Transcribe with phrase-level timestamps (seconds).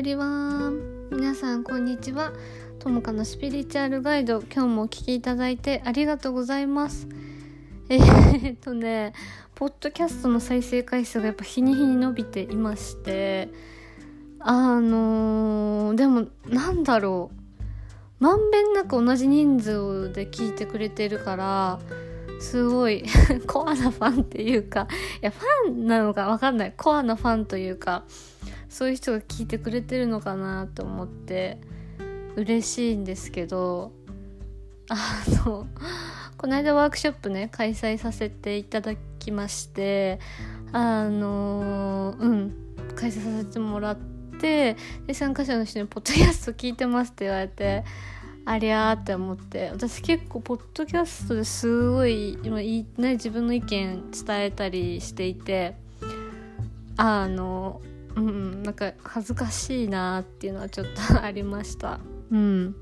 [0.00, 0.24] ブリワ
[0.70, 2.32] ン皆さんこんにちは。
[2.78, 4.40] ともかのスピリチュアルガイド。
[4.40, 7.06] 今日もお聞きいただいてありがとうございます。
[7.90, 9.12] えー、っとね
[9.54, 13.50] ポッドキャストの再生回数がやっぱ日に日に伸びていまして
[14.38, 17.30] あのー、でもなんだろ
[18.18, 18.24] う。
[18.24, 21.78] まんべんなく同じ人数で聞いてくれてるから
[22.40, 23.04] すごい
[23.46, 24.88] コアなファンっていうか
[25.20, 26.72] いやファンなのか分かんない。
[26.74, 28.04] コアなファンというか
[28.70, 31.60] そういう人が聞いてくれてるのかなと思って
[32.36, 33.92] 嬉しいんですけど
[34.88, 35.66] あの
[36.38, 40.20] この間ワークショップね開催させていただきまして
[40.72, 42.54] あのうん
[42.94, 43.96] 開催させてもらっ
[44.40, 44.76] て
[45.06, 47.84] で参加者の人に「ポッドキャスト聞いてます」って言われて
[48.46, 55.76] ありゃーって思って私結構ポッドキャストですごい今い、ね、自分の意見伝えたりしていて
[56.96, 57.80] あの
[58.16, 62.00] うんなんか恥ずかしいなっていうのはちょっとありました。
[62.30, 62.74] うん。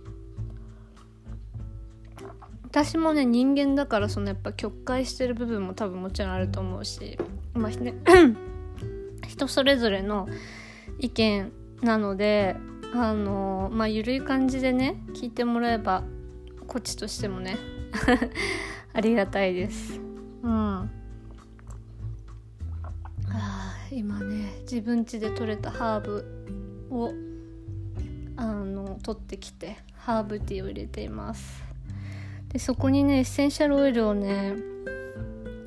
[2.64, 7.18] 私もね人間だからそのやっぱ曲解してる部分も多分もちろんあると思うし
[7.54, 7.94] まあね
[9.26, 10.28] 人それぞれの
[10.98, 12.56] 意見なので
[12.94, 16.04] あのまあ緩い感じでね聞いてもらえば
[16.66, 17.56] こっちとしてもね
[18.92, 19.98] ありがたいです。
[20.42, 20.50] うん。
[20.50, 20.88] あ
[23.90, 26.24] 今ね自分家で採れたハーブ
[26.90, 27.12] を
[28.36, 31.62] あの取ってきてハーブティーを入れています。
[32.48, 34.54] でそこにねエッセンシャルオイルをね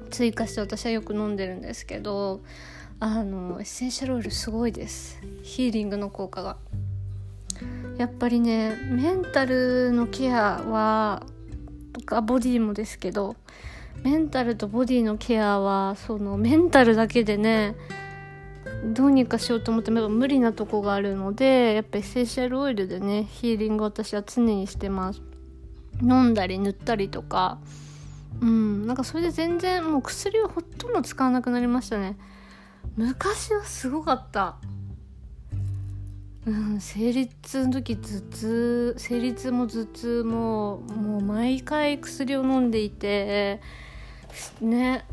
[0.09, 2.41] 追加して私はよく飲んでるんですけど
[2.99, 5.19] あのエッセンシャルオイルすごいです。
[5.43, 6.57] ヒーリングの効果が。
[7.97, 11.23] やっぱりねメンタルのケアは
[11.93, 13.35] とかボディもですけど
[14.03, 17.75] メンタルとボディのケアはそのメンタルだけでね
[18.83, 25.21] どうにかしようと思っても無理なとこがあるのでやっぱエッセンシャルオイルでねヒーリング私は常にしてます。
[26.01, 27.59] 飲んだり塗ったりとか。
[28.41, 32.17] うんなんかそれで全然もう薬をほとんど使わなくなりましたね。
[32.95, 34.57] 昔はすごかった。
[36.47, 43.61] うん生理痛の時頭痛生理痛も頭痛ももう毎回薬を飲んでいて
[44.59, 45.05] ね。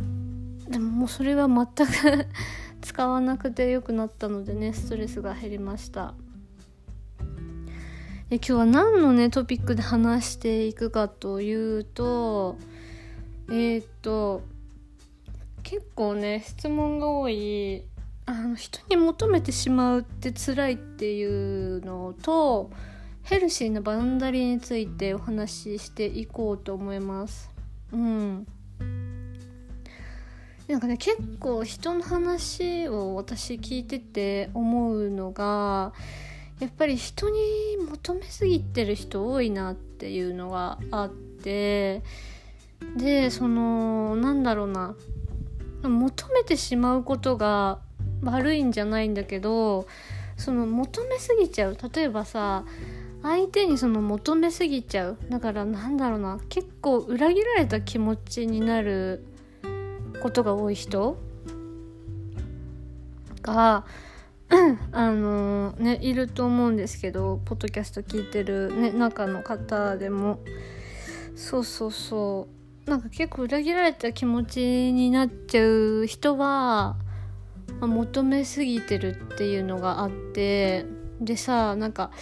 [0.69, 2.26] でももうそれは全く
[2.88, 6.15] 使わなくてよくなったのでねストレスが減りました
[8.31, 12.56] で今日は何のねトピックで話していくかというと
[13.50, 14.41] えー、っと
[15.62, 17.84] 結構ね質問が多い
[18.25, 22.70] あの人に求めてしまうって辛いっていうのと
[23.22, 27.50] ヘルシーなバウンダリーについてお話ししていこうと思います。
[27.93, 28.47] うん
[30.69, 35.93] なんかね結構人の話を私聞いてて思うのが
[36.61, 37.41] やっぱり人に
[37.91, 42.03] 求めすぎてる人多いなっていうのがあって
[42.97, 44.95] でそのなんだろうな。
[45.81, 47.79] 求めてしまうことが
[48.25, 49.87] 悪いんじゃないんだけど
[50.37, 51.79] その求めすぎちゃう。
[51.95, 52.65] 例えばさ
[53.23, 55.19] 相手にその求めすぎちゃう。
[55.31, 56.41] だからなんだろうな。
[56.49, 59.25] 結構裏切られた気持ちになる
[60.21, 61.17] ことが多い人
[63.43, 63.84] が
[64.93, 70.41] あのねいると思うんですけどポッドキャスト聞いてる、ね、中の方でも。
[71.37, 72.49] そうそうそ
[72.87, 72.91] う。
[72.91, 76.97] なんか結構裏切られた気持ちになっちゃう人は
[77.81, 80.87] まあ、求めすぎてるっていうのがあって。
[81.21, 82.12] でさなんか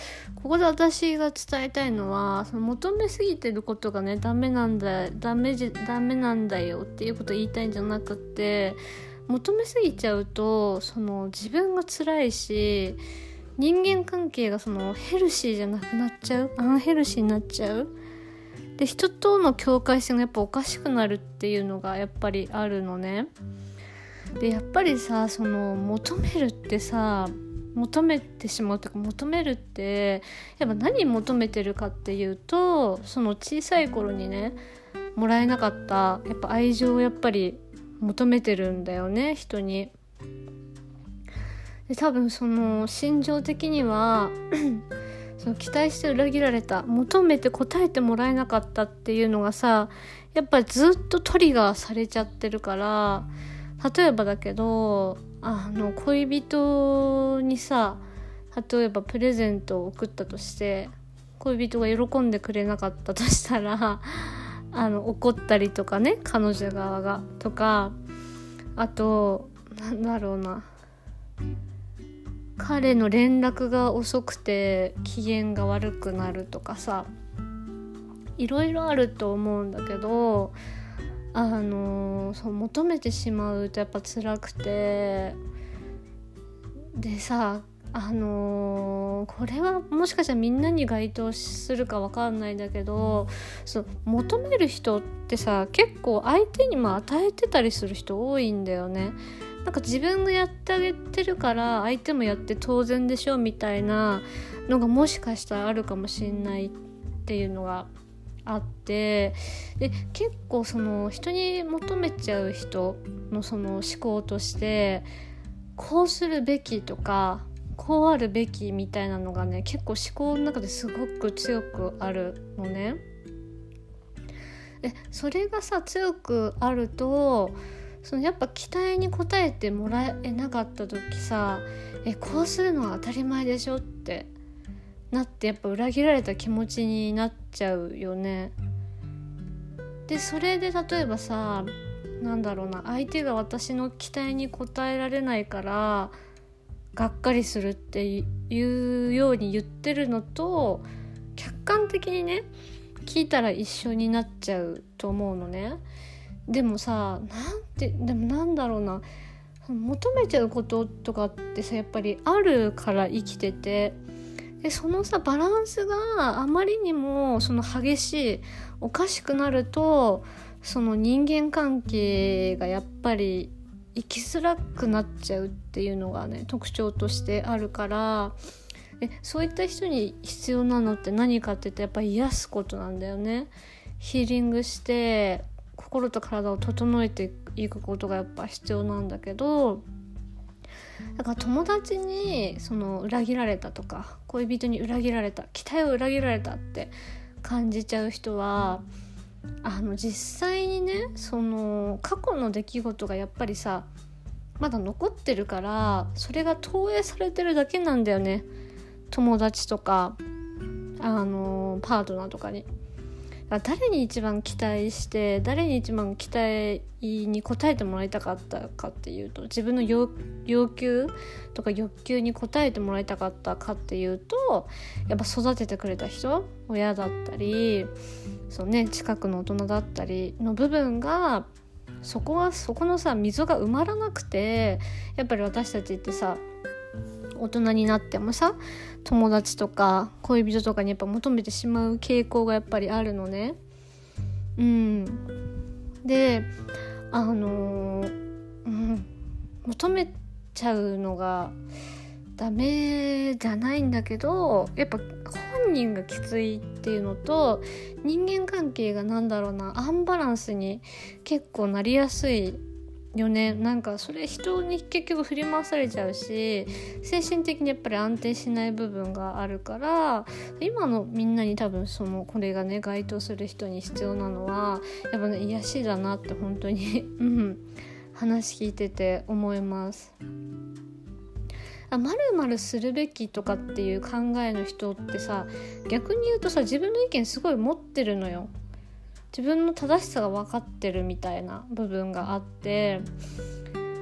[0.47, 8.77] ここで私が伝えたいのはその求めすぎてることがねダメなんだダメじダメなんだよっていうことを言いたいんじゃなくって
[9.27, 12.95] 求めすぎちゃうとその自分が辛いし
[13.59, 17.89] 人間関係がそのヘルシーじゃなくなっちゃうアンヘルシーになっちゃう
[18.77, 23.27] で人との境界線がやっぱおかしくなるっていうのがやっぱりあるのね。
[24.39, 27.29] でやっぱりさその求めるってさ
[27.77, 30.23] 求めてしまうというか求めるって
[30.59, 34.55] やっぱ何求めてるかっていうとその小さい頃にね
[35.15, 37.59] もらえなかったやっぱ愛情をやっぱり
[38.01, 39.91] 求めてるんだよね人に。
[41.89, 44.31] で多分その心情的には
[45.39, 49.89] その期待して裏切られた求めて答えてもらえなかったっていうのがさ
[50.35, 53.25] やっぱりずっとトリガーされちゃってるから
[53.95, 57.99] 例えばだけどあの恋人にさ
[58.69, 60.89] 例えばプレゼントを送ったとして
[61.39, 64.01] 恋人が喜んでくれなかったとしたら
[64.73, 67.93] あの怒ったりとかね彼女側がとか
[68.75, 69.49] あと
[69.79, 70.65] なんだろうな。
[72.59, 77.05] 彼の連絡が遅くて機嫌が悪くなるとかさ
[78.39, 80.55] いろいろあると思うんだけど
[81.37, 85.35] あのそう求めてしまうとやっぱ辛くて
[86.95, 87.61] でさ
[87.93, 93.27] あの、これはもしかしたらみんなに該当するか分かんないんだけど
[93.67, 99.13] そう求める人ってさ結構相手にも与えてたりする人多いんだよね。
[99.65, 104.23] なんか自分がやってあげてるから相手もやって当然でしょみたいな
[104.69, 106.71] のがもしかしたらあるかもしんないっ
[107.27, 107.87] ていうのが
[108.47, 109.35] あって
[109.79, 112.97] で結構その人に求めちゃう人
[113.31, 115.05] のその思考として
[115.75, 117.45] こうするべきとか
[117.77, 122.97] こうあるべきみたいなのがね結構思考の中ですごく強くあるのね。
[124.81, 127.51] でそれがさ強くあると
[128.03, 131.59] そのやっぱ期待に応えてもらえなかった時さ
[132.05, 134.27] えこうするのは当たり前でしょって
[135.11, 138.53] なってやっぱ裏切られた気持ちになっちゃうよね。
[140.07, 141.65] でそれで例えばさ
[142.23, 146.11] なんだろうな相手が私の期待に応えられないから
[146.95, 148.07] がっかりするって
[148.49, 150.81] いうように言ってるのと
[151.35, 152.45] 客観的にね
[153.05, 155.75] 聞いたら一緒になっちゃうと思うのね。
[156.49, 159.03] でもさなんてでもなんだろうな
[159.69, 163.93] 求めちゃうこととかってさやっぱりあるから生きてて
[164.63, 168.41] でそのさバランスがあまりにもその激しい
[168.81, 170.25] おかしくなると
[170.63, 173.51] その人間関係がやっぱり
[173.95, 178.33] 生きづらくなっちゃうっていうのがね特徴としてあるから
[179.01, 183.47] でそういった人に必要なのって何かって言ったらやっぱ癒すことなんだよね。
[183.99, 185.45] ヒーリングして
[185.77, 189.83] 心と体を整えていくことがやっぱ必要なんだけど
[191.17, 196.91] だから友達にその裏切られたとか恋人に裏切られた期待を裏切られたって
[197.43, 198.81] 感じちゃう人は
[199.63, 203.85] あの実際にねその過去の出来事がやっぱりさ
[204.59, 208.45] まだ残ってるからそれが投影されてるだけなんだよね
[209.11, 210.17] 友達とか
[211.01, 212.65] あのパートナーとかに。
[213.49, 220.09] 誰に一番期待して誰に一番期待に応えてもらいたかったかっていうと自分の要
[220.69, 221.07] 求
[221.55, 224.69] とか欲求に応えてもらいたかったかっていうと
[225.09, 227.87] やっぱ育ててくれた人親だったり
[228.51, 231.47] そう、ね、近くの大人だったりの部分が
[232.03, 234.81] そこはそこのさ溝が埋まらなくて
[235.15, 236.37] やっぱり私たちってさ
[237.41, 238.55] 大人になってもさ
[239.05, 243.55] 友達とか恋人とかにやっぱ求めてしまう傾向がやっぱりあるのね。
[244.59, 245.05] うん、
[246.05, 246.43] で
[247.13, 248.09] あのー、
[248.67, 249.07] うん、
[249.67, 250.13] 求め
[250.55, 251.51] ちゃうのが
[252.37, 254.99] ダメじゃないんだけどやっぱ
[255.65, 257.63] 本人がきついっていうのと
[258.05, 260.81] 人間関係が何だろうなアンバランスに
[261.25, 262.55] 結構なりやすい
[263.17, 266.67] よねなんかそれ人に結局振り回されちゃうし
[267.03, 270.25] 精神的にやっぱり安定しない部分があるから
[270.61, 274.81] 今のみんなに多分そのこれがね該当する人に必要なのは
[275.13, 277.59] やっぱね癒しだなって本当に うん
[278.15, 280.15] 話聞いてて思います。
[281.91, 284.09] まるまるするべきとかっていう考
[284.41, 285.47] えの人ってさ
[285.89, 288.49] 逆に言うとさ自分の意見すごい持ってるのよ
[289.37, 293.03] 自分の正しさが分かってるみたいな部分があって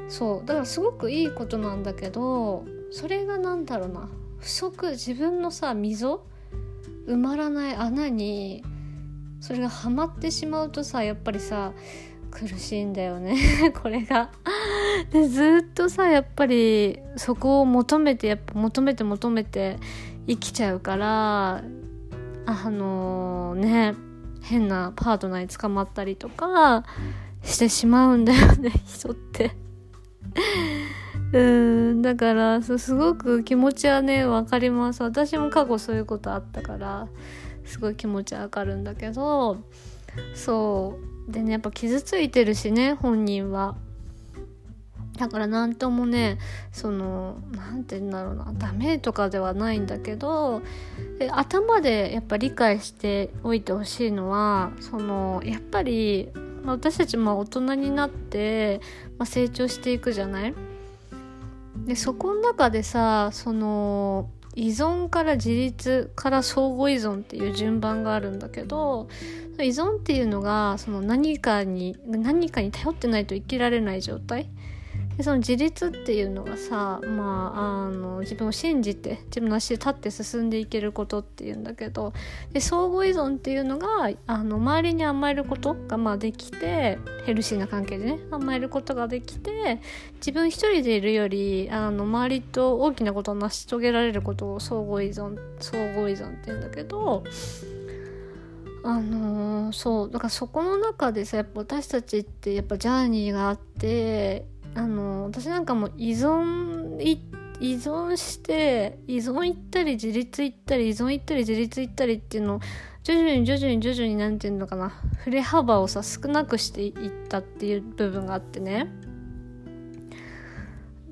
[0.09, 4.09] そうだからすごくいいことなんだけどそれが何だろうな。
[4.39, 6.23] 不足自分のさ溝
[7.09, 8.63] 埋まらない穴に
[9.41, 11.73] それがはまってしまうとさやっぱりさ
[12.31, 13.37] 苦しいんだよね。
[13.83, 14.31] これが。
[15.11, 19.79] でずっとさやっぱりそこを求めてやっぱ求めて求めて
[20.29, 21.65] 生きちゃうから
[22.47, 24.14] あのー、ね。
[24.45, 26.85] 変なパートナーに捕まったりとか
[27.43, 29.57] してしまうんだよね 人って。
[31.33, 35.03] うんだからすごく気持ちはね分かります。
[35.03, 37.09] 私も過去そういうことあったから
[37.65, 39.57] すごい気持ちわかるんだけど
[40.35, 40.99] そ
[41.29, 41.33] う。
[41.33, 43.77] でねやっぱ傷ついてるしね本人は
[45.17, 46.39] だから何ともね
[46.73, 50.63] その何て言うんだろうなダメとかではないんだけど
[51.31, 56.31] 頭でやっぱ理解しておいてほしいのはそのやっぱり
[56.65, 58.81] 私たちも大人になって、
[59.19, 60.55] まあ、成長していくじゃない？
[61.87, 69.09] でそこの中でさその依存から自立から相互依存っていう順番があるんだけど
[69.59, 74.49] 依存っていうのがその何かに何かに頼ってないと生きられない状態？
[75.17, 82.13] でその自立っていうのがさ、まあ、あの自分を信じて自分の足で立って進んでいけることっていうんだけど
[82.53, 83.87] で相互依存っていうのが
[84.27, 89.81] あの周りに甘えることがまあできてヘルシーな関係でね甘えることができて
[90.17, 97.23] 自分一人でいるよりあの周りと大きなことを成し遂げられることを相互依存相互依存っていうんだけど
[98.87, 107.01] あのー、そうだからそこの中でさやっぱ私たちってやっぱジャーニーがあってあの私なんかも依存
[107.61, 112.61] 依存して依存行ったり自立行ったり依存行ったり自立行ったりっていうのを
[113.05, 114.93] 徐々に徐々に徐々に何て言うのかな。
[115.19, 118.89] 振れ幅をさ少なくしていったっていう部分があってね。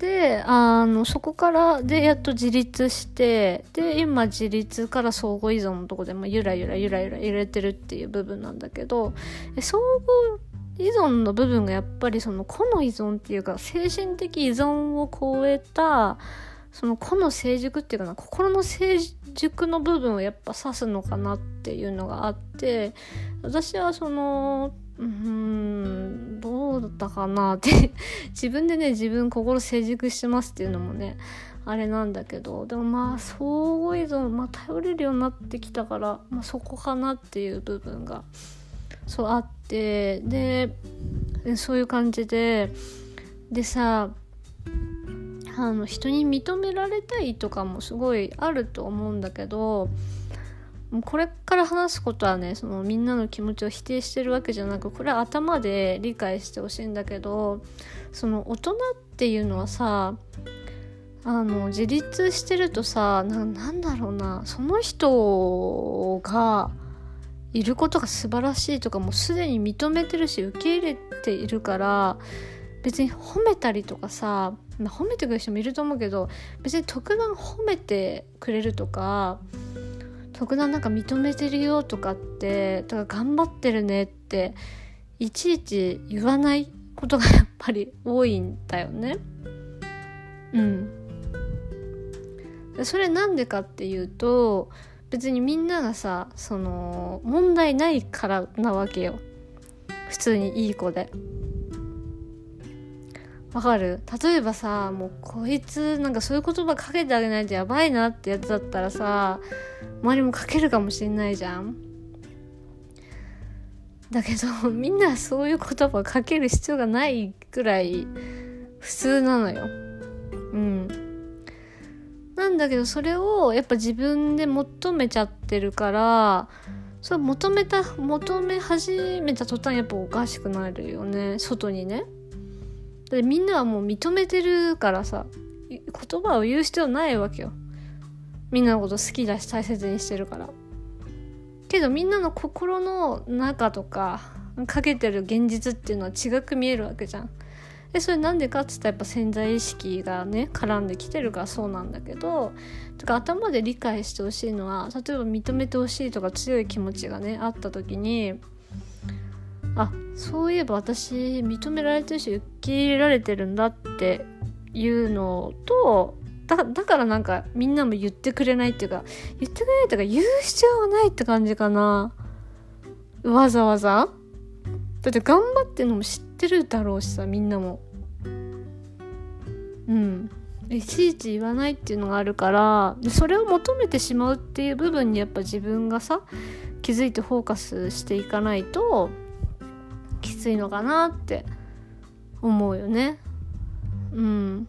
[0.03, 9.13] であのそこからでやっと自立してで今自立から相互依存のとこで、まあ、ゆらゆらゆらゆら揺れてるっていう部分なんだけど
[9.61, 10.39] 相互
[10.77, 16.17] 依存の部分がやっぱりその個の依存っていうか精神的依存を超えた
[16.71, 18.97] その個の成熟っていうかな心の成
[19.33, 22.93] 熟の部分をやっぱ指すのかなっていうのがあって
[23.43, 27.91] 私はそのうんどうだったかなって
[28.29, 31.17] 自分でね自分心成熟してますっていうのもね
[31.65, 38.23] あれなんだけどでもまあ相互依存、まあ、頼れるようになってきたから、まあ、そこかなっていう部分が
[39.07, 40.75] そうあってで
[41.55, 42.71] そういう感じで
[43.51, 44.09] でさ
[45.55, 49.89] あの人に認められたいとかもすごいあると思うんだけど
[51.01, 57.61] これから話すことはねそのみんなの気持ちを否定してるわけじゃなくこれは頭で理解してほしいんだけど
[58.11, 58.75] その大人っ
[59.17, 60.15] ていうのはさ
[61.25, 66.69] あの自立してるとさなんだろうなその人が
[67.53, 72.17] いることが素晴らしいとかもうすでに認めてるし受け入れているから
[72.83, 76.29] 別に褒めたりとかさ、まあ、褒めてくれる人もいると思うけど
[76.61, 79.39] 別に特段褒めてくれるとか
[80.33, 84.55] 特段なんか認めてるよとかってだから頑張ってるねって
[85.19, 89.17] いちいち言わないことがやっぱり多いんだよね。
[90.53, 90.89] うん。
[92.83, 94.69] それなんでかっていうと
[95.13, 99.19] 別にみんながさその問題ないからなわけよ。
[100.09, 101.11] 普通にいい子で。
[103.53, 103.99] わかる？
[104.23, 109.39] 例えばさもうこいつなんかそういう言葉かけてあげないとやばいなってやつだったらさ
[110.01, 111.75] 周りもかけるかもしんないじゃん。
[114.09, 114.31] だけ
[114.63, 118.07] ど みんなそういう言葉かける必要がないくらい
[118.79, 119.67] 普通なのよ。
[120.53, 120.87] うん。
[122.35, 126.49] なんだけどそれをやっぱ自分で求めちゃってるから
[127.01, 132.05] それ求めた求め始めた途端やっぱおかしくなるよね外にね。
[133.11, 135.25] でみんなはもう認めてるからさ
[135.69, 137.51] 言葉を言う必要ないわけよ。
[138.51, 140.49] みんなのこと好きだし大切にしてるから。
[141.67, 144.21] けどみんなの心の中とか
[144.67, 147.29] かけてる現実っていうのは違く見えるわけじゃん。
[147.93, 152.51] でそれなんでかっつったらやっぱ潜在意識がね絡んできてるからそうなんだけど
[152.97, 158.33] とか頭で理解してほしいのは例えば認めてほしいとか強い気持ちがねあった時に
[159.75, 164.25] あそういえば私認められてるし受け入れられてるんだって
[164.73, 169.03] いうのとだだからなんかみんなも言ってくれないっていうか
[169.39, 172.11] 言ってくれないっていうか言う必要がないって感じかな。
[173.23, 174.09] わざわざ。
[175.01, 177.79] だって頑張ってるのも知ってるだろうしさみんなも。
[179.87, 180.29] うん。
[180.69, 186.21] いちいち言わないっていうのがあるからそれを求めてしまうっていう部分にやっぱ自分がさ
[186.81, 189.09] 気づいてフォーカスしていかないと
[190.21, 191.45] きついのかなって
[192.41, 193.19] 思うよね。
[194.13, 194.67] うん。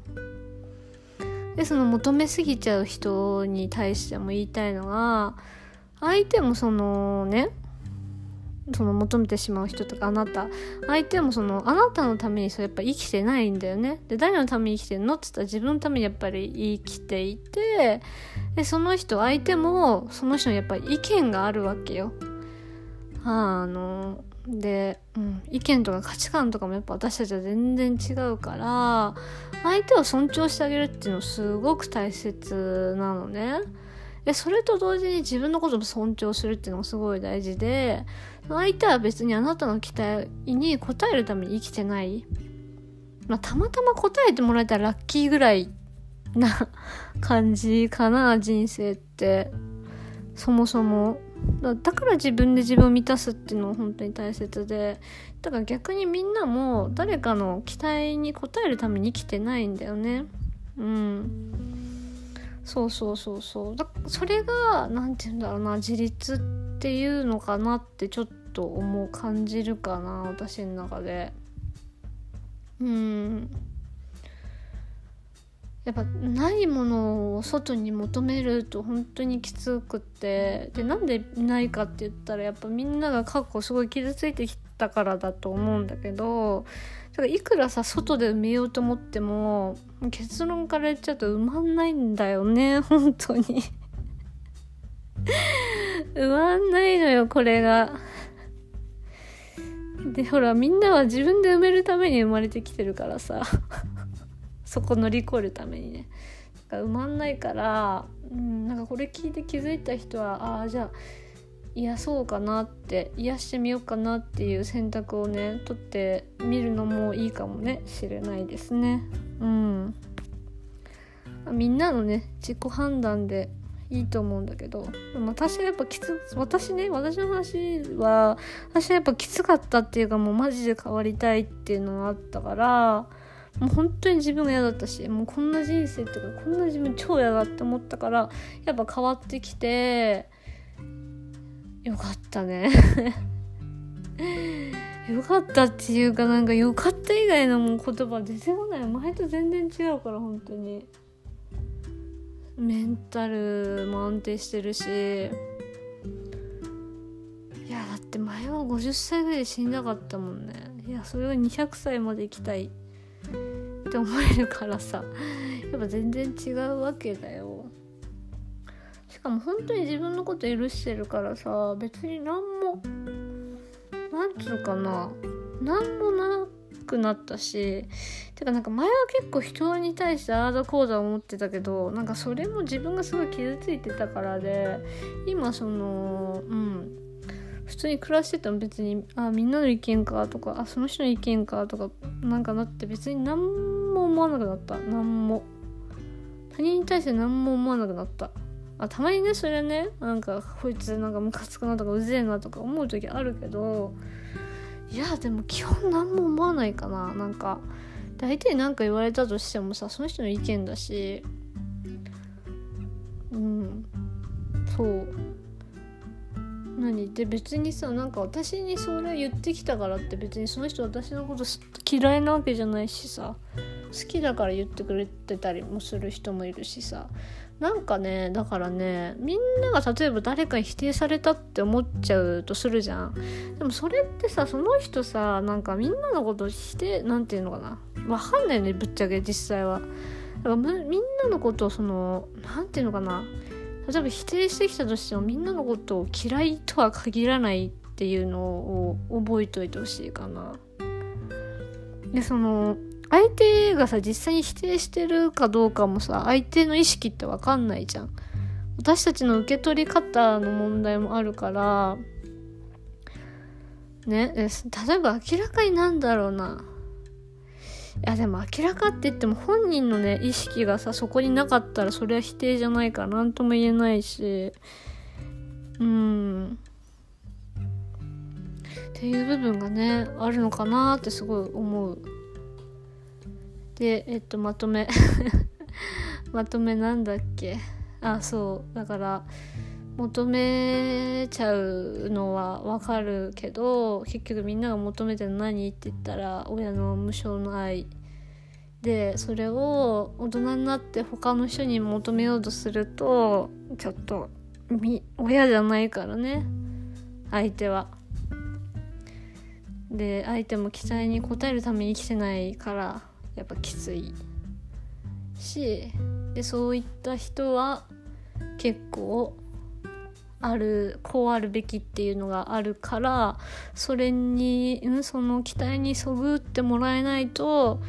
[1.57, 5.35] でその求めすぎちゃう人に対しても言いたいのが
[6.01, 7.51] 相手もそのね
[8.73, 10.47] その求めてしまう人とかあなた
[10.87, 14.01] 相手もそのあなたのためにそうやっぱ生きてないんだよね。
[14.09, 18.01] で誰のために生きてるのって言ったら自分のためにやっぱり生きていて
[18.57, 22.13] でその人相手もその人にやっぱり意見があるわけよ。
[23.25, 29.15] あので、うん、意見とか価値観とかもやっぱ私たちは全然違うから
[29.63, 33.61] 相手を尊重してあげるっていうのすごく大切なのね。
[34.25, 38.07] でそれと同時に自分のことも尊重するっていうのがすごい大事で
[38.49, 40.81] 相手は別にあなたの期待に応
[41.13, 42.25] えるために生きてない。
[43.27, 45.71] まあ、たまたま答えてもらえたらラッキーぐらい
[46.35, 46.69] な
[47.21, 49.51] 感じかな、人生って。
[50.35, 51.19] そもそも。
[51.61, 54.99] だから自分で自分を満たすっていうのは本当に大切で
[55.43, 60.25] だから逆にみんなも誰かの期待に応えるために生きてないんだよね
[60.79, 61.65] うん
[62.65, 66.54] そうそうそうそうだそれが何て言うんだろうな自立って
[66.85, 71.33] っていうのかなってちょっと思う感じるかな私の中で。
[72.79, 73.51] うん。
[75.87, 86.67] やっぱないものを外に求めると本当にきつくってでなんでないかって言ったらやっぱみんなが過去すごい傷ついてきたからだと思うんだけど
[87.13, 89.79] だからいくらさ外で埋めようと思っても
[90.11, 93.63] 結論から言っちゃうと埋まんないんだよね本当に。
[96.15, 97.99] 埋まんないのよこれが。
[100.13, 103.43] でほらみんなは自分で埋めるために生まれてきてるからさ。
[104.65, 106.09] そこ乗り越えるためにね。
[106.75, 110.91] か埋まんないから、うん、なんかこれ聞いて気づいた人はああじゃあ
[111.77, 119.03] 癒そうかなって癒してみようかなっていう選択をね取ってみるのもいいかもねしれないですね。
[119.41, 119.95] うん。
[121.51, 123.51] みんなのね自己判断で
[123.91, 124.89] いいと思うんだけど。
[125.27, 128.39] 私はやっぱきつ私ね私の話は
[128.71, 133.07] 私はやっぱきつかったっていうかもうマジで変わりたいっていうのがあったから
[133.61, 138.31] もう本当に自分が嫌だったしもうこんな人生とかこんな自分超嫌だって思ったから
[138.65, 140.29] やっぱ変わってきて
[141.85, 142.71] よかったね。
[145.09, 148.87] よかったっていうかなんかよかった以外のもう言葉出てこない。
[148.87, 150.87] 前と全然違うから本当に。
[152.57, 154.91] メンタルも安定してるしい
[157.71, 160.53] やだって前は50歳ぐらいで死んだかったもんね。
[160.87, 162.69] いやそれが200歳まで生きたいっ
[163.91, 165.03] て思えるからさ。
[165.75, 167.65] やっぱ全然違うわけだよ。
[169.09, 172.81] しかも本当に自分のこと許してるからさ別に何も
[174.13, 175.11] なんつうかな
[175.61, 176.47] 何もな
[176.95, 177.85] くなったし
[178.35, 184.79] てかなんか前は結構人に対してアード講座を持ってたけどなんかそれも自分がすごい傷ついてたからで
[185.27, 186.99] 今そのうん
[187.67, 191.91] 普通に暮らしてても別にあみんなの意見かとかあその人の意見かとか
[192.21, 193.39] なんかなって別に何
[193.95, 194.77] も思わなくなった。
[194.77, 195.43] 何も。
[196.57, 198.31] 他人に対して何も思わなくなった。
[198.79, 203.95] あたまにねそれねなんかこいつなんかムカつくなとかうぜえなとか思う時あるけど
[204.95, 207.13] いやでも基本何も思わないかな。
[207.15, 207.59] なんか
[208.17, 211.25] 大体何か言われたとしてもさその人の意見だし。
[213.33, 213.85] うん。
[214.77, 215.09] そう。
[216.79, 221.43] 何って別にさなんか私にそれ言ってきたからって別にその人私のこと
[221.91, 223.35] 嫌いなわけじゃないしさ。
[223.57, 227.09] 好きだから言ってくれてたりもする人もいるしさ。
[227.61, 233.15] なんかねだからねみんなが例えば誰かに否定されたって思っちゃうとするじゃん。
[233.59, 237.79] でもそれってさその人さなんかみんなのこと否定なんていうのかな。
[238.09, 239.81] わかんないよねぶっちゃけ実際は。
[239.81, 239.91] だか
[240.51, 243.25] らみんなのことをその何ていうのかな。
[243.87, 250.55] 例えば否定してきたとしてもみんなのことを嫌いとは限らないっていうのを覚えといてほしいかな。
[252.13, 252.77] でその
[253.15, 258.11] 相手がさ実際に否定してるかどうかもさ相手の意識って分かんないじゃん。
[258.77, 261.97] 私たちの受け取り方の問題もあるから
[264.05, 266.65] ね例えば明らかになんだろうな。
[268.05, 274.53] いやでも明らかって言っても本人のね意識がさそこになかったらそれは否定じゃないから何とも言えないし。
[275.79, 276.59] うん。
[278.91, 282.14] っていう部分がねあるのかなってすごい思う。
[283.77, 284.89] でえっとまとめ。
[286.33, 287.59] まとめなんだっけ？
[288.01, 288.75] あそう。
[288.75, 289.25] だから
[289.97, 295.69] 求めちゃうのはわかるけど結局みんなが求めてるの何？
[295.69, 297.87] って言ったら親の無償の愛。
[298.83, 304.29] でそれを大人になって他の人に求めようとするとちょっと
[305.17, 306.45] 親じゃないからね。
[307.31, 307.89] 相手は。
[309.91, 313.14] で相手も期待に応えるために生きてないから。
[313.37, 314.15] やっぱきつい
[315.39, 315.93] し
[316.35, 317.85] でそういった人は
[318.59, 319.37] 結構
[320.41, 323.39] あるこうあるべきっていうのがあるから
[323.75, 327.81] それに、うん、その期待にそぐってもらえないと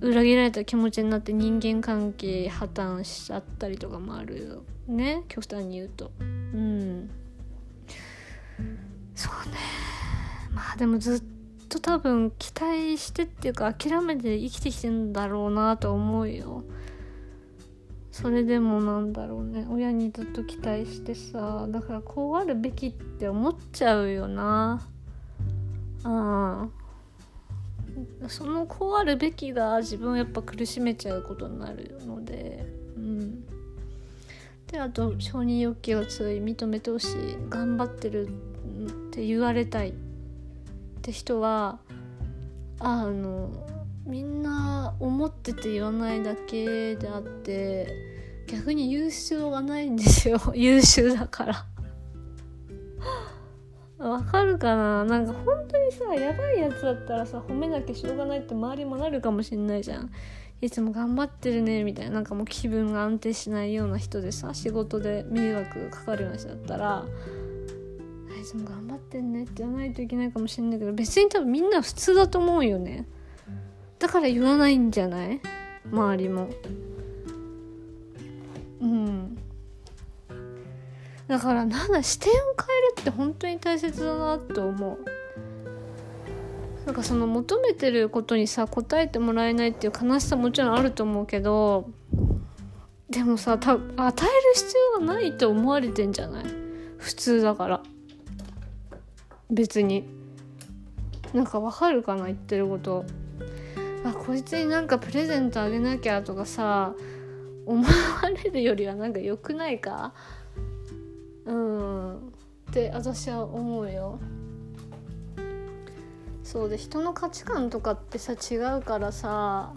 [0.00, 5.24] 裏切られた気持ちになって人間関係破綻しちゃったりとかもあるよね。
[5.28, 6.12] 極端に言うと。
[6.20, 7.10] うん。
[9.14, 9.56] そうね。
[10.52, 11.37] まあでもずっと
[11.68, 16.64] と多分期待してっていうか諦めて生きてきてんだろうなと思うよ。
[18.10, 19.66] それでもなんだろうね。
[19.70, 24.80] 親にずっと期待してさだからこうあるべきって思っちゃうよな。
[26.04, 26.68] あ
[28.28, 32.66] そのこうあるべきが自分をやっぱ苦しめちゃうことになるので。
[32.96, 33.44] うん。
[34.66, 37.36] であと承認欲求が強い認めてほしい。
[37.48, 38.30] 頑張ってるっ
[39.10, 39.94] て言われたい。
[41.08, 41.78] って人は
[42.80, 43.48] あの
[44.06, 47.88] みんな思ってて言わないだけであって
[48.46, 50.38] 逆に優秀がないんですよ。
[50.54, 51.66] 優秀だから。
[53.98, 55.04] わかるかな？
[55.04, 60.10] なんか本当にさやばいやつだったらさ褒めなきゃしょうがないって周りもなるかもしんないじゃん。
[60.60, 62.12] いつも頑張ってるねみたいな。
[62.12, 67.04] なんかもう気分が安定しないような人でさ仕事で迷惑かかるような人だったら
[68.48, 73.06] いつも頑張ってんねって言わないといけないかもしんないけど別に多分みんな普通だと思うよね。
[73.98, 75.38] だから言わないんじゃない？
[75.92, 76.48] 周りも。
[78.80, 79.38] うん。
[81.26, 84.98] だからなんだ視点を変えるって本当に大切だなと思う。
[86.86, 91.90] なんかその求めてることにさ答えてもらえないっていう悲しさもちろんあると思うけど
[93.10, 93.84] でもさた与える
[94.54, 96.44] 必要がないと思われてんじゃない？
[96.96, 97.82] 普通だから。
[99.50, 100.08] 別に。
[101.34, 103.04] なんかわかるかな言ってること。
[104.04, 106.94] あこいつになんかプレゼントあげなきゃとかさ
[107.66, 107.90] 思わ
[108.30, 110.14] れるよりはなんか良くないか？
[111.44, 112.16] うん。
[112.16, 112.20] っ
[112.72, 114.18] て私は思うよ。
[116.42, 119.74] そうで人の価値観とかってさ違うからさ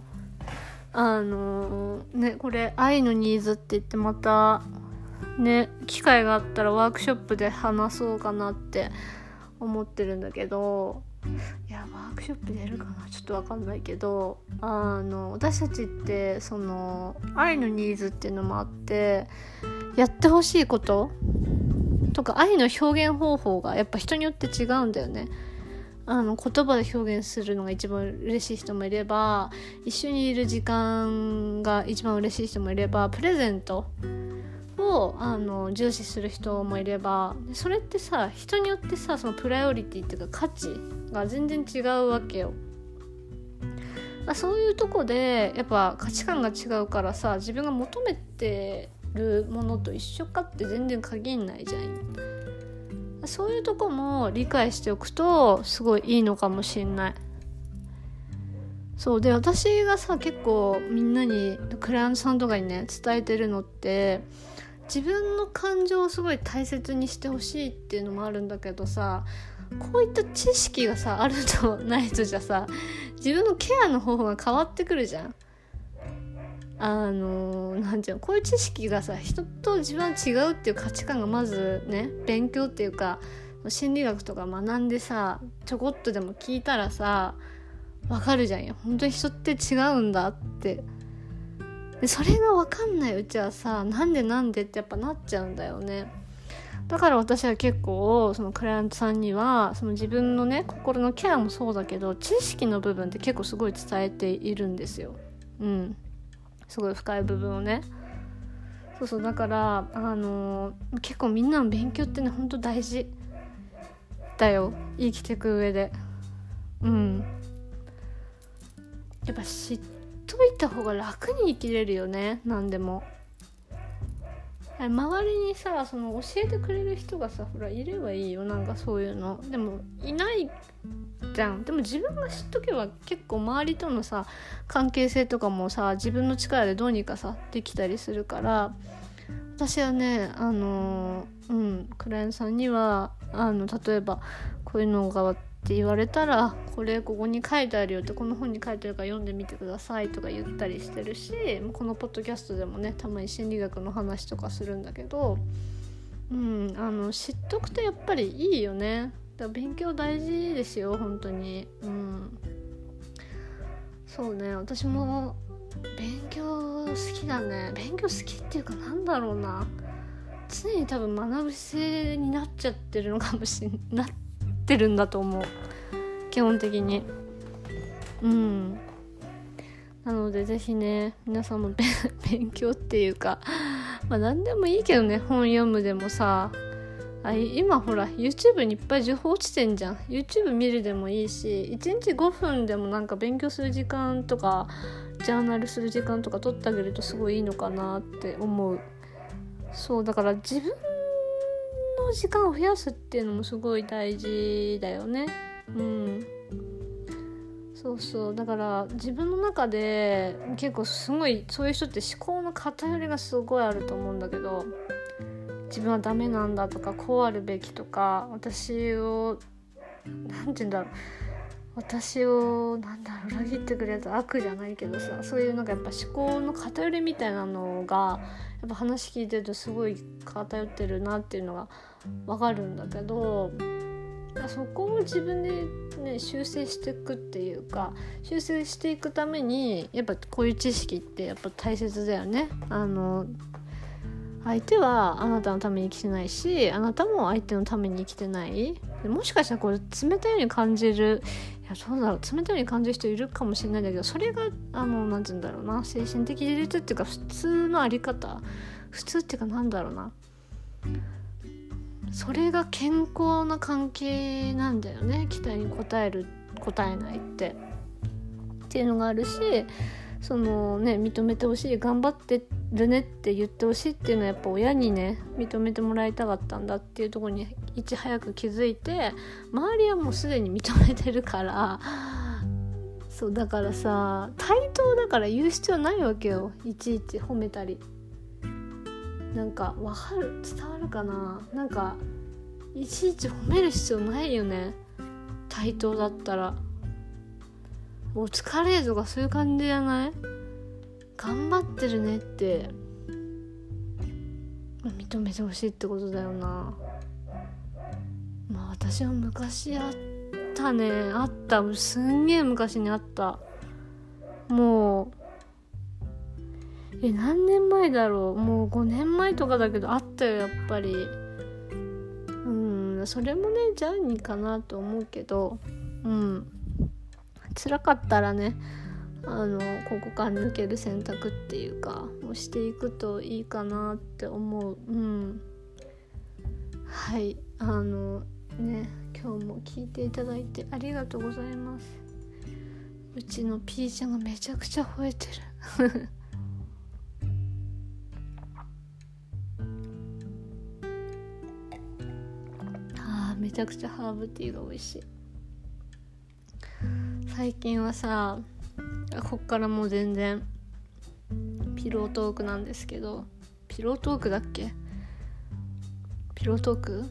[0.94, 4.62] あのねこれ「愛のニーズ」って言ってまた
[5.38, 8.90] ね機会があったらワークショップで話そうかなって
[9.62, 11.04] 思ってるんだけど
[11.70, 13.08] いやワークショップでやるかな？
[13.10, 19.28] ちょっと分かんないけどあの私たちってその愛のニーズっていうのもあって
[19.96, 21.12] やってほしいこと？
[22.14, 25.30] とか愛の表現方法がやっぱ人によって違うんだよね。
[26.08, 29.52] あの言葉で表現するのが一番嬉しい人もいれば
[29.86, 33.86] 一緒にいる時間が一番嬉しい人もいればプレゼント
[34.92, 40.68] をあの重視する人もいればそれってさ人によってさそのプライオリティっていうか価値
[41.12, 42.54] が全然違うわけよ。
[44.28, 57.14] あそういうとこでやっぱ価値観が違うからさ自分が求めてるものと一緒かって全然限んないじゃんそういうとこも理解しておくとすごいいいのかもしんない
[58.98, 64.22] そうで私がさ結構みんなにクライアントさんとかにね伝えてるのって
[64.94, 69.24] 自分の感情をすごい大切にしてほしいっていうのもあるんだけどさ
[69.80, 72.68] こういった知識がさあるとないとじゃさ
[73.16, 75.36] 自分のケアの方法が変わってくるじゃん。
[76.78, 83.20] あの何て言うのこういう知識がさ人と自分は違うっていう価値観がまずね勉強っていうか
[83.70, 87.36] 心理学とか学んでさちょこっとでも聞いたらさ
[88.10, 90.84] わかるじゃんよ本当に人って違うんだって
[92.02, 96.12] でそれが分かんないうちはさなんでなんでってやっぱなっちゃうんだよね。
[96.88, 105.16] だから私は結構そのクライアントさんにはその自分のね心のケアもそうだけど知識の部分って結構すごい伝えているんですよ。
[105.62, 105.96] うん。
[106.68, 107.82] すごい深い部分をね。
[108.98, 113.08] そうそうだからあのー、結構みんなの勉強ってねほんと大事。
[114.38, 114.74] だよ。
[114.98, 115.92] 生きてく上で。
[116.82, 117.24] うん。
[119.26, 119.80] やっぱ知っ
[120.32, 122.40] といた方が楽に生きれるよね。
[122.46, 123.04] 何でも。
[124.80, 128.46] 周りにさその教えてくれる人がさほらいればいいよ。
[128.46, 129.40] なんかそういうの。
[129.50, 130.50] でもいない
[131.36, 131.64] じゃん。
[131.64, 134.26] でも自分が知っとけば結構周りとのさ
[134.68, 138.74] 関係性とかもさ自分の力でどうにかさできたりするから。
[139.58, 144.20] 私はねあのうんクライアントさんにはあの例えば
[144.64, 151.34] こういうのがって言われたらこれここに書いてあるよってこの本に書いてあるから読んでみてくださいとか言ったりしてるし
[151.72, 155.38] このポッドキャストでもねたまに心理学の話とかするんだけど、
[156.32, 159.14] うん、あの知っとくとやっぱりいいよね。
[159.38, 161.68] だから勉強大事ですよ本当に。
[161.84, 162.38] うん。
[164.08, 165.36] そうね私も
[165.96, 167.72] 勉強好きだね。
[167.76, 169.68] 勉強好きっていうかなんだろうな。
[170.50, 174.08] 常に多分学ぶ姿勢になっちゃってるのかもしんなっ
[174.72, 175.44] てるんだと思う。
[176.30, 177.04] 基本的に。
[178.22, 178.80] うん。
[180.06, 181.72] なので是非ね皆さんも
[182.32, 183.40] 勉強っていうか
[184.10, 186.52] まあ何でもいいけどね本読むでもさ。
[187.24, 189.96] あ今ほら YouTube にいっぱい情報落ちてんじゃん。
[190.10, 194.68] YouTube 見るでもいいし1日5分でもなんか勉強する時間とか
[195.24, 198.80] ジャーナルする時間とか取ってあげるとすごいいいのかなって思う。
[199.74, 200.74] そうだから自分
[202.02, 205.28] の時間を増やすっていうのもすごい大事だよね。
[205.76, 206.26] うん。
[207.74, 208.36] そうそう。
[208.36, 214.66] だから自分の中で結構すごいそういう人って思考の偏りがすごいあると思うんだけど
[215.68, 219.40] 自分はダメなんだとかこうあるべきとか私を
[220.06, 220.90] 何て言うんだろう。
[221.74, 228.20] 私をなんだろう裏切ってくれた悪じゃないけどさそういうなんかやっぱ思考の偏りみたいなのが
[228.62, 231.70] やっぱ話聞いてるとすごい偏ってるなっていうのが
[232.26, 233.52] 分かるんだけど
[234.48, 235.66] そこを自分で、
[236.02, 242.50] ね、修正していくっていうか修正していくためにやっぱこういう知識ってやっぱ大切だよね。
[242.70, 243.26] あの
[244.44, 248.80] 相手はあなたのために生きてないしあなたも相手のために生きてない。
[249.06, 251.22] もしかしたらこれ冷たいように感じる
[251.64, 258.42] いやそうだろう冷たいように感じる人いるかもしれないんだけどそれがあの何て言うんだろうな精神的自立っていうか普通のあり方。
[258.90, 260.12] 普通っていうかなんだろうな。
[262.12, 265.28] それが健康な関係なんだよね。
[265.30, 266.26] 期待に応える
[266.66, 267.56] 応えないって。
[268.66, 269.66] っていうのがあるし
[270.22, 279.12] そのね認めてほしい頑張ってるねって言ってほしいっていうのはやっぱ親にね認めてもらいたかったんだっていうとこにいち早く気づいて
[279.52, 281.80] 周りはもうすでに認めてるから
[283.10, 286.52] そうだからさ対等だから言う必要ないわけよ。
[286.64, 287.78] いちいち褒めたり。
[289.36, 291.42] なんかわかる伝わるかな？
[291.54, 291.96] なんか
[292.76, 294.74] いちいち褒める必要ないよね。
[295.50, 296.54] 対等だったら。
[298.14, 300.12] お疲れとかそういう感じじゃない？
[301.16, 302.70] 頑張ってるねって。
[304.84, 306.74] 認めてほしいってことだよな。
[308.52, 309.94] まあ私は昔あっ
[310.56, 310.92] たね。
[311.14, 311.64] あった。
[311.74, 313.40] すんげえ昔にあった。
[314.50, 315.21] もう
[317.04, 318.40] え何年前だろう？
[318.40, 320.94] もう5年前とかだけどあったよやっぱり。
[320.94, 322.50] う
[323.04, 325.58] んそれもねジャーニーかなと思うけど
[326.04, 326.48] うん。
[327.62, 328.56] 辛かったらね
[329.26, 329.60] あの
[329.90, 334.78] ここから抜ける選択っていうかをしていくといいかなって思う。
[334.88, 335.42] うん。
[336.88, 338.24] はいあの
[338.60, 341.86] ね今日も聞いていただいてありがとうございます。
[343.16, 345.28] うちのピーちゃんがめちゃくちゃ吠えて
[345.90, 346.10] る。
[353.42, 355.04] めちゃくちゃハーブティーが美味しい。
[357.36, 358.38] 最近はさ
[359.32, 360.44] こっからもう全然
[361.76, 363.26] ピロートークなんですけど
[363.68, 364.72] ピロートークだっけ？
[366.36, 367.06] ピロートーク？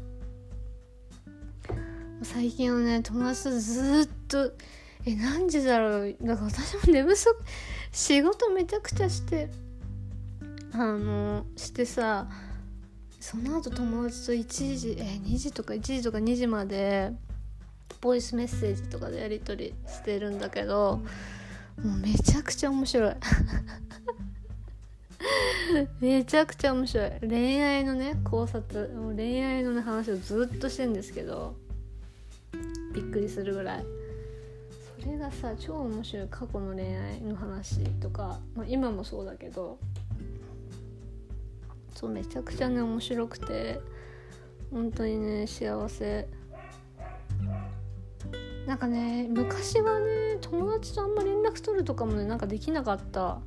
[2.23, 4.53] 最近はね友達とずっと
[5.05, 6.17] え何時だろう？
[6.23, 7.35] だから私も寝不足
[7.91, 9.49] 仕事めちゃくちゃして
[10.73, 12.29] あのしてさ
[13.21, 17.13] その後友達と1時え2時とか1時とか2時まで
[18.01, 21.03] ボイスメッセージとかでやり取りしてるんだけど
[21.83, 23.15] もうめちゃくちゃ面白い。
[26.01, 27.11] めちゃくちゃ面白い。
[27.21, 31.55] 恋愛のね考察もう恋愛のね話をずっとしてんですけど
[32.95, 33.85] びっくりするぐらい。
[34.99, 36.29] それがさ超面白い。
[36.29, 39.79] 過去の恋愛の話とか、まあ、今もそうだけど
[42.01, 43.79] そうめちゃくちゃね面白くて
[44.71, 46.27] 本当にね幸せ。
[48.67, 53.41] なんかね昔はね友達とあんま連絡取るとかもねなんかできなかった。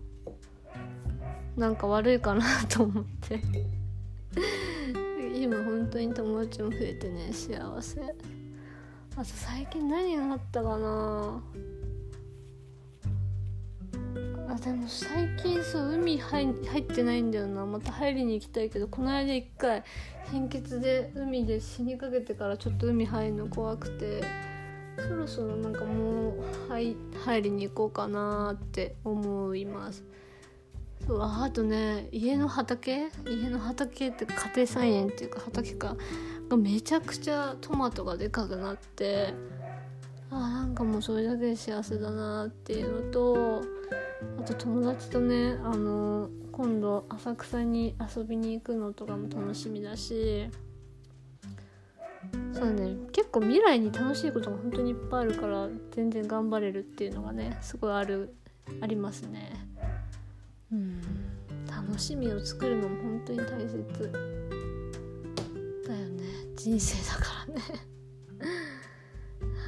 [1.58, 3.42] なんか悪いかなと思って。
[5.36, 8.02] 今本当に友達も増えてね幸せ。
[9.16, 11.42] あと最近何があったかな。
[14.54, 17.66] あでも最近そう海入ってないんだよな。
[17.66, 19.84] また入りに行きたいけどこの間一回
[20.32, 24.24] 貧血で海で死にかけてからちょっと海入るの怖くて。
[24.96, 30.04] そろそろなんかもう入入りに行こうかなって思います。
[31.08, 33.10] そうあとね家の畑？
[33.26, 35.98] 家の畑って家庭菜園っていうか畑か。
[36.48, 39.34] がめちゃくちゃトマトがでかくなって。
[40.30, 43.64] あなんかもうそれだけで幸せだなっていうのと
[44.40, 50.50] あと友達とねあの今度浅草に遊びに行くのとかも楽しみだし
[52.54, 58.36] そうね結構未来に楽しいことが本当にいっぱいあるから全然頑張れるっていうのがねすごいある
[58.82, 59.52] ありますね。
[60.72, 61.02] うん。
[61.68, 64.12] 楽しみを作るのも本当に大切。
[65.88, 66.24] だよね。
[66.56, 67.62] 人生だからね。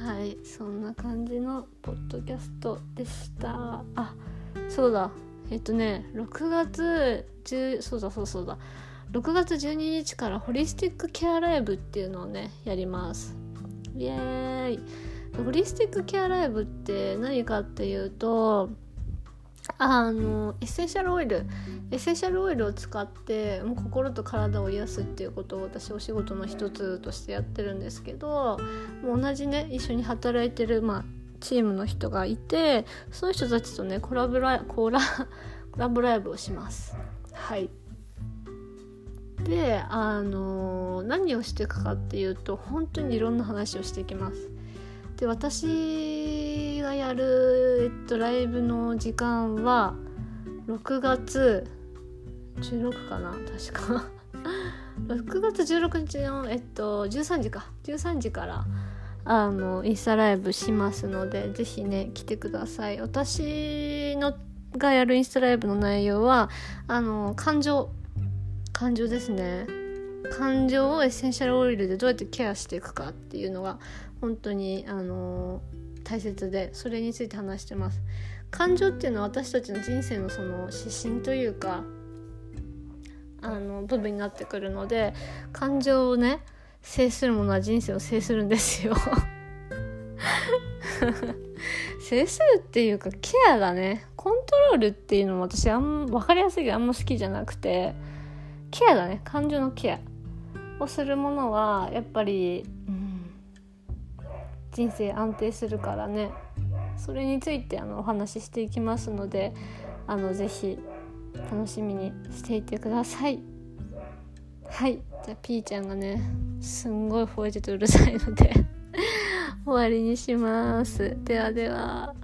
[0.00, 3.84] はいそんな感じのポッドキャストでした。
[3.94, 4.14] あ
[4.68, 5.10] そうだ。
[5.50, 8.58] えっとね6月10そうだそうそうだ。
[9.12, 13.36] 6月12日からホリスティックケアライブっていうのをねやります。
[13.94, 14.80] イエーイ。
[15.44, 18.70] ホリスティックケアライブって何かっていうと
[19.78, 21.46] あのエッセンシャルオイル。
[21.90, 28.58] エッセンシャルオイルを使ってもう心と体を癒すっていうことを私お仕事の一つとしてやってるんですけど
[29.04, 31.04] もう同じね一緒に働いてる、まあ、
[31.40, 35.00] チームの人がいてその人たちとねコラボラコラ
[35.72, 36.96] コラボライブをします。
[37.32, 37.70] はい
[39.44, 44.50] であの何をしていくかっていうと本当にいろんな話をしていきます。
[45.16, 49.94] で私がやる、えっと、ライブの時間は
[50.66, 51.66] 6月
[52.56, 54.04] 16かな確か
[55.08, 58.66] 6月16日の、えっと、13時か13時から
[59.28, 63.00] あのインスタライブしますのでぜひね来てください。
[63.00, 64.34] 私の
[64.78, 66.48] がやるインスタライブの内容は
[66.86, 67.90] あの感情
[68.72, 69.66] 感情ですね。
[70.38, 73.78] 感情をエッセンシャルオイルでどうやってケアしていくかっていうのが
[74.20, 75.60] 本当にあの
[76.04, 78.00] 大切でそれについて話してます。
[78.50, 81.82] 感情っていうのは私たちの人生のその指針というか
[83.42, 85.14] あの部分になってくるので
[85.52, 86.40] 感情をね
[86.86, 88.94] 制するものは人生を制するんですよ。
[92.00, 94.06] 制するっていうかケアがね。
[94.14, 97.94] コントロールっていうのも私あん分かりやすいけどあんま好きじゃなくて
[98.70, 99.20] ケアだね。
[99.24, 99.98] 感情のケア
[100.80, 103.26] をするものはやっぱりうん
[104.70, 106.30] 人生安定するからね。
[106.96, 109.52] それについてあのお話ししていきますので
[110.06, 110.78] あのぜひ
[111.50, 113.55] 楽しみにしていてください。
[114.70, 115.00] はい。
[115.24, 116.20] じゃあピーちゃんがね
[116.60, 118.52] すんごい吠えててうるさいので
[119.64, 121.16] 終わりにします。
[121.24, 122.14] ではでは。